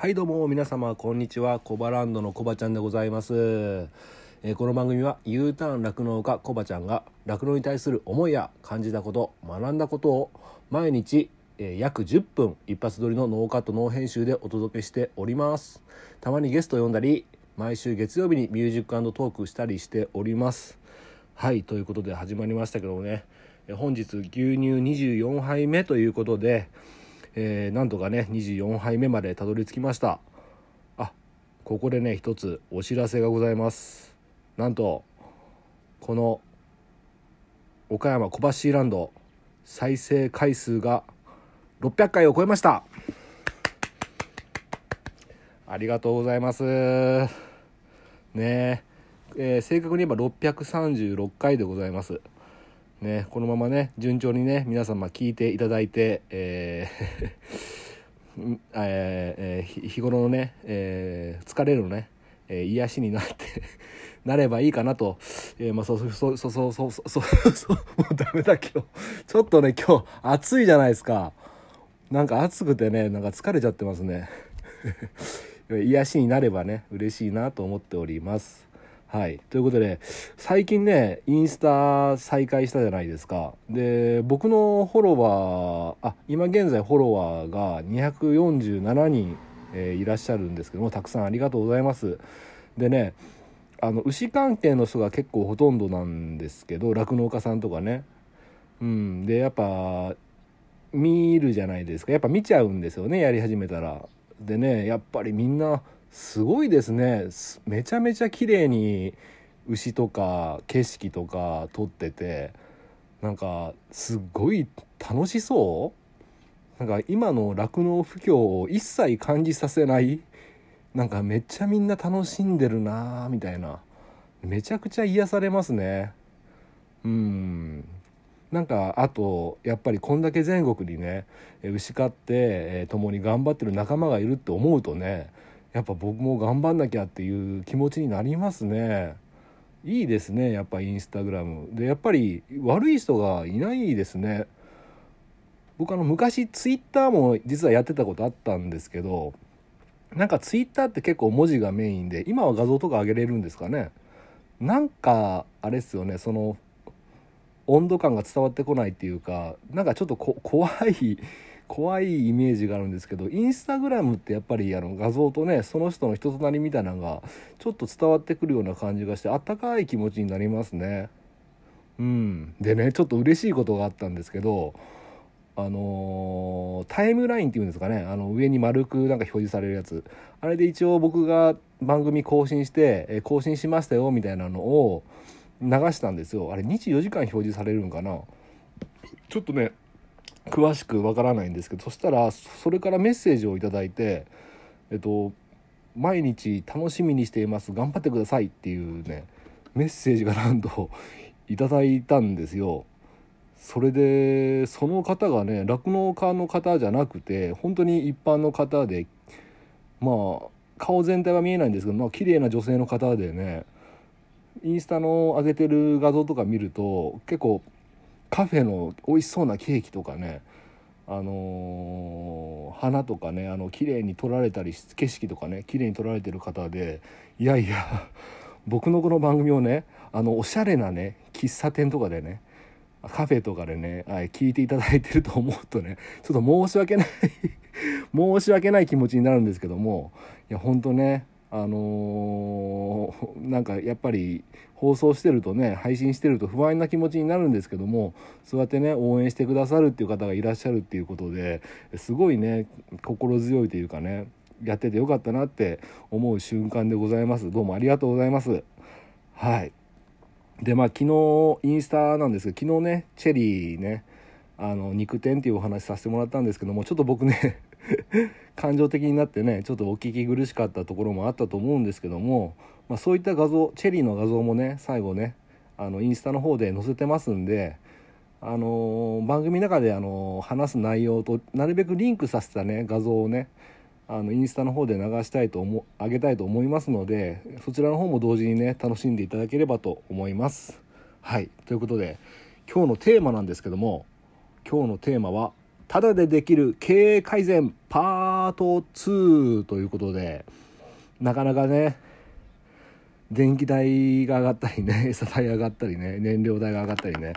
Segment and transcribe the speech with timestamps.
[0.00, 1.58] はいどうも皆様こんにちは。
[1.58, 10.30] コバランドのコバちゃんでございます、えーこの番組は U ターン酪農家コバちゃんが酪農に対する思いや感じたこと学んだことを
[10.70, 15.82] 毎日、えー約10分一発撮りのノーカットノー編集でお届けしております。
[16.20, 17.26] たまにゲスト呼んだり
[17.56, 20.78] 毎週月曜日にミュージックトークしたりしております。
[21.34, 23.24] はいということで始まりましたけどもね。
[23.74, 26.68] 本日牛乳24杯目ということで
[27.34, 30.20] えーなんとかね24杯目までたどり着きました。
[30.96, 31.12] あ
[31.64, 34.14] ここでね一つお知らせがございます。
[34.56, 35.04] なんと
[36.00, 36.40] この
[37.90, 39.12] 岡山小橋ランド
[39.64, 41.04] 再生回数が
[41.80, 42.82] 600回を超えました。
[45.66, 46.62] ありがとうございます。
[46.62, 47.28] ね
[48.34, 48.82] え
[49.36, 52.20] えー正確に言えば636回でございます。
[53.00, 62.08] ね、このままね、順調にね、皆様聞いていただいて、えー えー、日頃のね、えー、疲れるのね、
[62.48, 63.62] えー、癒しになって
[64.24, 65.18] なればいいかなと、
[65.60, 68.86] えー、まあ、そう、そう、そう、そう、そう、そう、そう、もうダメだ今日。
[69.28, 71.32] ちょっとね、今日暑いじゃないですか。
[72.10, 74.28] なんか暑くてね、なんか疲れちゃってますね。
[75.70, 78.67] 癒しになればね、嬉しいなと思っております。
[79.10, 79.40] はい。
[79.48, 80.00] ということで、
[80.36, 83.54] 最近ね、インスタ再開したじゃないですか。
[83.70, 89.38] で、僕のフォロワー、あ、今現在フォロワーが247人、
[89.72, 92.18] えーいらっしゃるんですけども、たくさんありがとうございます。
[92.76, 93.14] でね、
[93.80, 98.04] あの、牛関係の人が結構ほとんどなんですけど、酪農家さんとかね。
[98.82, 99.24] うん。
[99.24, 100.16] で、やっぱ、
[100.92, 102.12] 見るじゃないですか。
[102.12, 104.04] やっぱ見ちゃうんですよね、やり始めたら。
[104.38, 107.26] でね、やっぱりみんな、すごいですね。
[107.66, 109.14] めちゃめちゃ綺麗に
[109.68, 112.52] 牛とか景色とか撮ってて
[113.20, 114.66] なんかすっごい
[114.98, 115.92] 楽しそ
[116.78, 116.84] う。
[116.84, 120.20] なんか今の酪農不況を一切感じさせない。
[120.94, 123.80] なんかめっちゃみんな楽しんでるなーみたいな。
[124.42, 126.12] めちゃくちゃ癒されますね。
[127.04, 127.84] うん。
[128.50, 131.26] なんかあとやっぱりこんだけ全国にね
[131.62, 135.30] 牛飼って、え共に頑張ってる仲間がいるって思うとね
[135.72, 139.16] やっぱ僕も頑張んなきゃっていう気持ちになりますね。
[139.84, 141.68] いいですねやっぱインスタグラム。
[141.72, 144.46] でやっぱり悪い人がいないですね。
[145.78, 149.32] 僕あの昔ツイッターも実はやってたことあったんですけど
[150.14, 153.90] なんかツイッターって結構文字がメインで今は画像とか上げれるんですかね。
[154.60, 156.56] なんかあれっすよねその
[157.68, 161.18] 温度感が伝わってこないっていうかなんかちょっとこ 怖い
[161.68, 167.22] 怖いイメージがあるんですけどインスタグラムってやっぱりあの画像とねその人の人となりみたいなのが
[167.58, 171.10] ちょっと伝わってくるような感じがしてあったかい気持ちになりますね。
[171.98, 172.54] うん。
[172.60, 174.74] でねちょっと嬉しいことがあったんですけど
[175.56, 177.98] あのータイムラインっていうんですかね。
[177.98, 180.04] あの上に丸くなんか表示されるやつ。
[180.40, 185.02] あれで一応僕が番組更新してえ更新しましたよみたいなのを
[185.60, 186.52] 流したんですよ。
[186.52, 188.20] あれ24時間表示されるんかな。
[189.28, 189.72] ちょっとね
[190.48, 194.26] 詳しくわからないんですけどそしたらそれからメッセージをいただいて
[194.90, 195.32] えっと
[195.96, 199.24] 「毎日楽しみにしています頑張ってください」っていうね
[199.74, 200.90] メッセージがなんと
[201.48, 202.84] いただいたんですよ。
[203.56, 209.06] それでその方がね酪農家の方じゃなくて本当に一般の方で
[210.00, 210.46] まあ
[210.78, 213.64] 顔全体は見えないんですけどまあ綺麗な女性の方でね
[214.62, 217.60] インスタの上げてる画像とか見ると結構
[218.30, 220.42] カフェの美味しそうなケーキとかね
[221.06, 227.00] あのー花とかねあの綺麗に撮られたり景色とかね綺麗に撮られてる方で
[227.38, 228.08] いやいや
[228.66, 232.40] 僕のこの番組をねあのおしゃれなね喫茶店とかでね
[233.02, 237.06] カフェとかでね、はい、聞いていただいてると思うとねちょっと申し訳ない
[238.14, 240.12] 申し訳ない気持ちになるんですけども
[240.50, 244.44] いや本当ねあのーなんかやっぱり
[244.74, 248.14] 放送してるとね配信してると不安な気持ちになるんですけども
[248.44, 251.62] そうやってね応援してくださるっていう方がいらっしゃるっていうことで
[251.96, 252.66] すごいね
[253.02, 254.28] 心強いというかね
[254.62, 255.80] やっててよかったなって
[256.10, 257.50] 思う瞬間でございます。
[257.50, 258.64] どうもありがとうございます。
[259.34, 259.72] はい。
[260.62, 264.04] でまあ昨日インスタなんですけど昨日ねチェリーね
[264.56, 267.60] あの肉店っていうお話させてもらったんですけどもちょっと僕ね
[268.56, 272.54] 感情的になってねちょっとお聞き苦しかったところもあったと思うんですけども、
[272.88, 275.34] まあ、そういった画像チェリーの画像もね最後ね
[275.76, 277.76] あのインスタの方で載せてますんで
[278.40, 283.48] あのー番組の中で、あのー話す内容となるべくリンクさせたね画像をね
[284.10, 290.80] あのインスタの方で流したいと思上げたいと思いますのでそちらの方も同時にね楽しんでいただければと思います。
[291.20, 292.18] はいということで
[292.72, 294.06] 今日のテーマなんですけども
[294.68, 295.52] 今日のテーマは
[295.88, 300.44] ただでできる経営改善パート2ということで
[301.18, 301.96] なかなかね
[303.32, 307.32] 電気代が上がったりね 餌代上がったりね燃料代が上がったりね、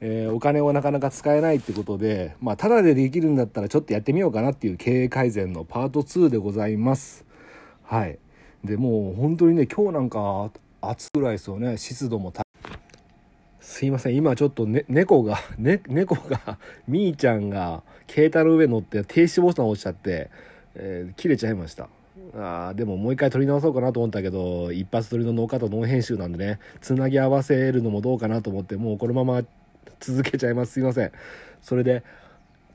[0.00, 7.26] えー、お金をなかなか使えないってことでまあただでできるんだったらちょっとやってみようかなっていう経営改善のパート2でございます。
[7.82, 8.18] はい。
[8.64, 10.50] でもう本当にね今日なんか
[10.80, 11.76] 暑ぐらいですよね。
[11.76, 12.32] 湿度も
[13.62, 14.16] すいません。
[14.16, 20.30] 今ちょっと、ね、猫が、 ね、猫がみーちゃんが携帯の上乗って停止ボタン押しちゃって、
[20.74, 21.88] えー、切れちゃいました。
[22.34, 29.42] あでももう一回撮り直そうかなと思ったけど一発撮りのノーカットノー編集なんでねつなぎ合わせるのもどうかなと思ってもうこのまま
[30.00, 30.72] 続けちゃいます。
[30.72, 31.12] すいません。
[31.60, 32.02] それで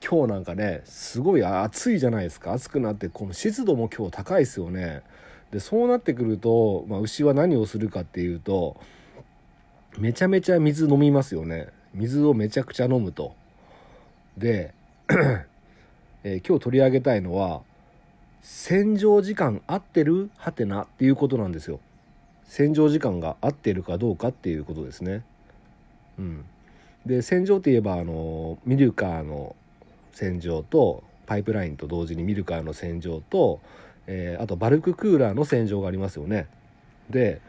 [0.07, 2.53] 今日なんかねすごい暑いじゃないですか。
[2.53, 5.01] 暑くなってこの湿度も今日高いですよね。
[5.51, 8.77] でそうなってくると、まあ、牛は何をするかっていうと
[9.97, 11.69] めちゃめちゃ水飲みますよね。
[11.93, 13.33] 水をめちゃくちゃ飲むと。
[14.37, 14.73] で、
[16.23, 17.61] えー、今日取り上げたいのは
[18.41, 20.29] 洗浄時間合ってる？
[20.37, 21.79] はてなっていうことなんですよ。
[22.45, 25.23] 洗浄時間が合ってるかどうかっていうことですね。
[26.19, 26.45] うん。
[27.05, 29.55] で洗浄って言えばあのミルカーの
[30.11, 33.59] 洗浄とパイプラインと同時にミルカーの洗浄と、
[34.05, 36.47] えー、あとバルククーラーの洗浄がありますよね。
[37.09, 37.41] で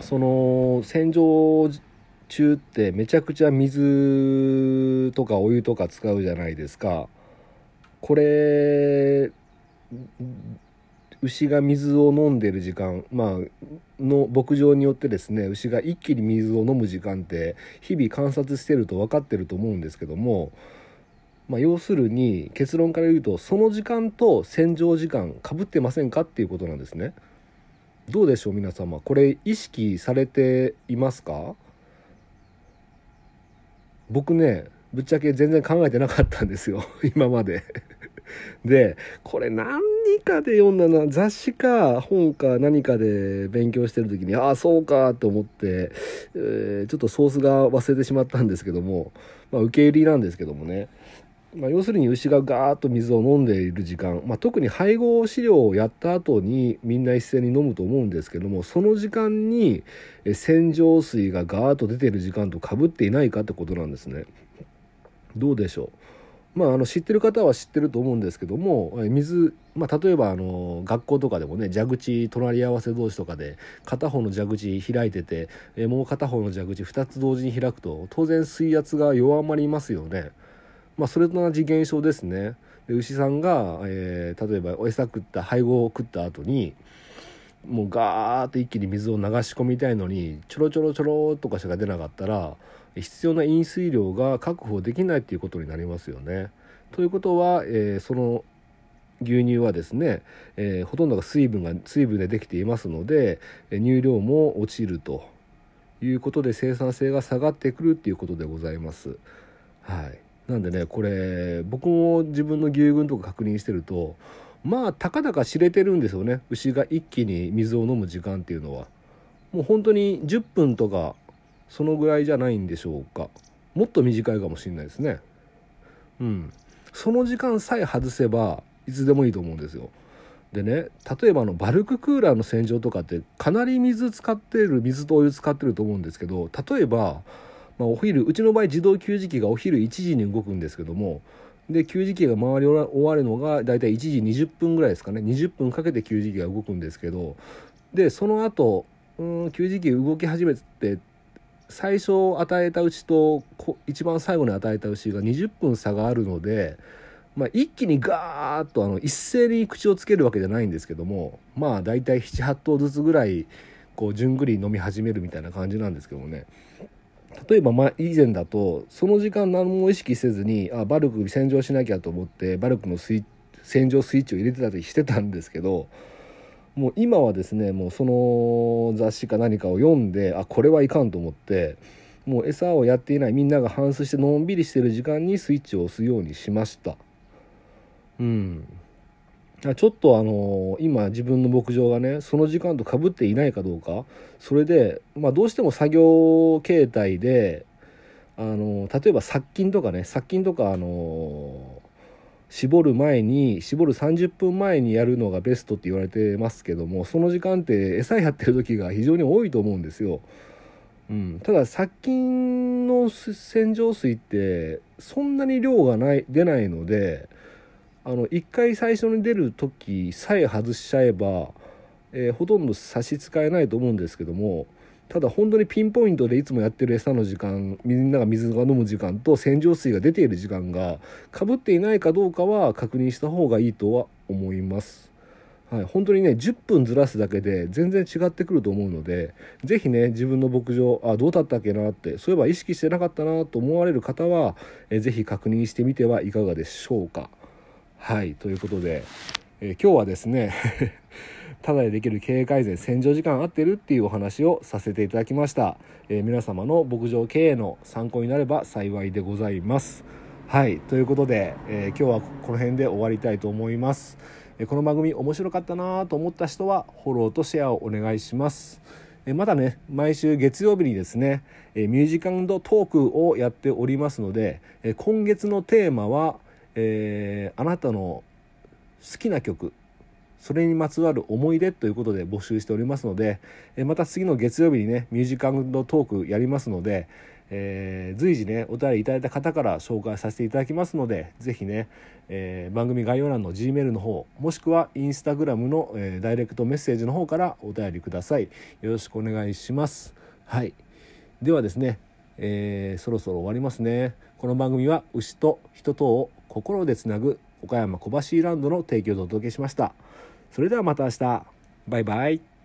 [0.00, 1.70] その洗浄
[2.28, 7.08] 中ってめちゃくちゃ水とかお湯とか使うじゃないですか
[8.00, 9.30] これ
[11.22, 13.38] 牛が水を飲んでる時間、まあ
[13.98, 20.52] の牧場によってですね牛が一気に水を飲む時間って日々観察してると分かってると思うんですけども、
[21.48, 27.14] まあ、要するに結論から言うとその時間と洗浄時間かぶってませんかっていうことなんですね。
[28.08, 29.00] どうでしょう皆様。
[29.00, 31.54] これ意識されていますか？
[34.10, 36.84] 僕ねぶっちゃけ全然考えてなかったんですよ。
[37.16, 37.64] 今まで。
[38.64, 39.80] でこれ何
[40.24, 45.92] かで読んだな雑誌か本か何かで勉強してる時にああそうかと思って、
[46.34, 49.12] えー、ちょっとソースが忘れてしまったんですけども、
[49.52, 50.88] まあ、受け入れなんですけどもね。
[51.56, 59.82] まあ、要するに牛がガーッと水を飲んでいる時間、まあ、特に配合飼料をやった後にみんな一斉に飲むと思うんですけどもその時間に
[60.34, 64.26] 洗浄水がガーッと出ている時間とかぶっていないかってことなんですね。
[65.34, 65.90] どうでしょ
[66.54, 66.58] う？
[66.58, 75.48] まあ、あの知ってる方は知ってると思うんですけども水、まあ、例えばあの学校とかでもね蛇口隣り合わせ同士とかで片方の蛇口開いてて
[75.86, 80.32] もう片方の蛇口2つ同時に開くと当然水圧が弱まりますよね。
[80.96, 82.56] まあ、それと同じ現象ですね
[82.86, 86.74] で牛さんが、えー、例えば餌食った配合を食った後に
[87.66, 92.54] もうガーッと一気に水を流し込みたいのにちょろちょろちょろとかしか出なかったら
[92.94, 96.50] 必要な飲水量が確保できないっていうことになりますよね。
[96.92, 98.44] ということは、えー、その
[99.20, 100.22] 牛乳はですね、
[100.56, 103.40] えー、ほとんどが水分が水分でできていますので
[103.70, 105.28] 乳量も落ちると
[106.00, 109.16] いうことで生産性が下がってくるっていうことでございます。
[109.82, 114.14] はいなんでねこれ僕も自分の牛群とか確認してると
[114.64, 116.40] まあたかだか知れてるんですよね。
[116.50, 118.86] 牛が一気に水を飲む時間っていうのは。
[119.52, 121.14] もう本当に10分とか
[121.68, 123.28] そのぐらいじゃないんでしょうか。
[123.74, 125.20] もっと短いかもしれないですね。
[126.20, 126.52] うん。
[126.92, 129.88] その時間さえ外せばいつでもいいと思うんですよ。
[130.52, 130.88] でね
[131.20, 137.20] 例えばあのバルククーラーの洗浄とかってかなり水使ってる水とお湯使ってると思うんですけど例えば
[137.78, 141.20] まあ、お昼うちの場合自動給餌器がお昼1時に動くんですけども
[141.68, 145.20] で給餌器が回り終わるのが大体1時20分ぐらいですかね。
[145.20, 147.36] 20分かけて給餌器が動くんですけど
[147.92, 148.86] でその後
[149.18, 150.98] うん給餌器動き始めて
[151.68, 153.42] 最初与えた牛と
[153.86, 156.76] 一番最後に与えた牛が20分差があるので、
[157.34, 163.46] まあ、一気にガーッとあの一斉に口をつけるわけじゃないんですけどもまあ大体78頭ずつぐらい
[163.96, 166.44] こうじゅんぐり飲み始めるみたいな感じなんですけどもね。
[167.48, 173.24] 例えばま以前だとその時間何も意識せずにあバルク洗浄しなきゃと思ってバルクのスイ
[173.62, 175.88] 洗浄スイッチを入れてたりしてたんですけど
[176.74, 181.76] もう今はですねもうその雑誌か何かを読んであこれはいかんと思って
[182.26, 186.96] もう餌をやっていないみんなが反芻してのんびりしてる時間にスイッチを押すようにしました。
[188.18, 188.66] うん。
[189.62, 194.04] ちょっとあの今自分の牧場がねその時間とかぶっていないかどうか
[194.38, 197.64] それで、まあ、どうしても作業形態で
[198.36, 201.82] あの例えば殺菌とかね殺菌とかあの
[202.50, 210.20] 絞る前に絞る30分前にやるのがベストって言われてますけどもその時間って餌やってる時が非常に多いと思うんですよ。
[211.08, 217.28] うん、ただ殺菌の洗浄水ってそんなに量がない出ないので
[218.08, 221.48] あの1回最初に出る時さえ外しちゃえば、
[222.12, 224.68] えー、ほとんど差し支えないと思うんですけども
[225.08, 230.98] ただ本当にピンポイントでいつもやってる餌の時間みんなが水が飲む時間と洗浄水が出ている時間が
[231.32, 235.10] かぶっていないかどうかは確認した方がいいとは思います。
[235.72, 239.34] はい、本当にね10分ずらすだけで全然違ってくると思うので
[239.64, 244.54] 是非ね自分の牧場あどうだったっけなってそういえば意識してなかったなと思われる方は
[244.90, 247.30] 是非確認してみてはいかがでしょうか。
[247.98, 249.04] はいということで、
[249.60, 250.52] えー、今日はですね
[251.62, 255.76] ただでできる経営改善洗浄時間合ってるっていうお話をさせていただきました、
[256.08, 260.04] えー、皆様の牧場経営の参考になれば幸いでございます。
[260.46, 264.16] はいということで、えー、今日はこの辺で終わりたいと思います。
[264.58, 268.80] えこの番組面白かったなと思った人はフォローとシェアをお願いします。
[269.34, 271.42] まだね毎週月曜日にですね
[271.74, 274.60] ミュージカルトークをやっておりますので
[274.96, 276.38] 今月のテーマは、
[276.76, 278.22] えー、あなたの
[279.02, 279.72] 好きな曲
[280.38, 283.40] それにまつわる思い出ということで募集しておりますので
[283.76, 287.08] えまた次の月曜日にねミュージカルトークやりますので
[287.50, 291.88] えー、随時ねお便りいただいた方から紹介させていただきますので是非ね、
[292.28, 298.48] えー、番組概要欄の G メールの方もしくはインスタグラムの、えー、ダイレクトメッセージの方からお便りください。
[298.80, 300.14] よろしくお願いします。
[300.44, 300.74] はい。
[301.40, 301.98] ではですね、
[302.38, 304.14] えー、そろそろ終わりますね。
[304.38, 309.92] この番組は牛と人とを心でつなぐ岡山小橋ランドの提供でお届けしました。
[310.50, 311.46] それではまた明日。
[311.86, 312.55] バイバイ。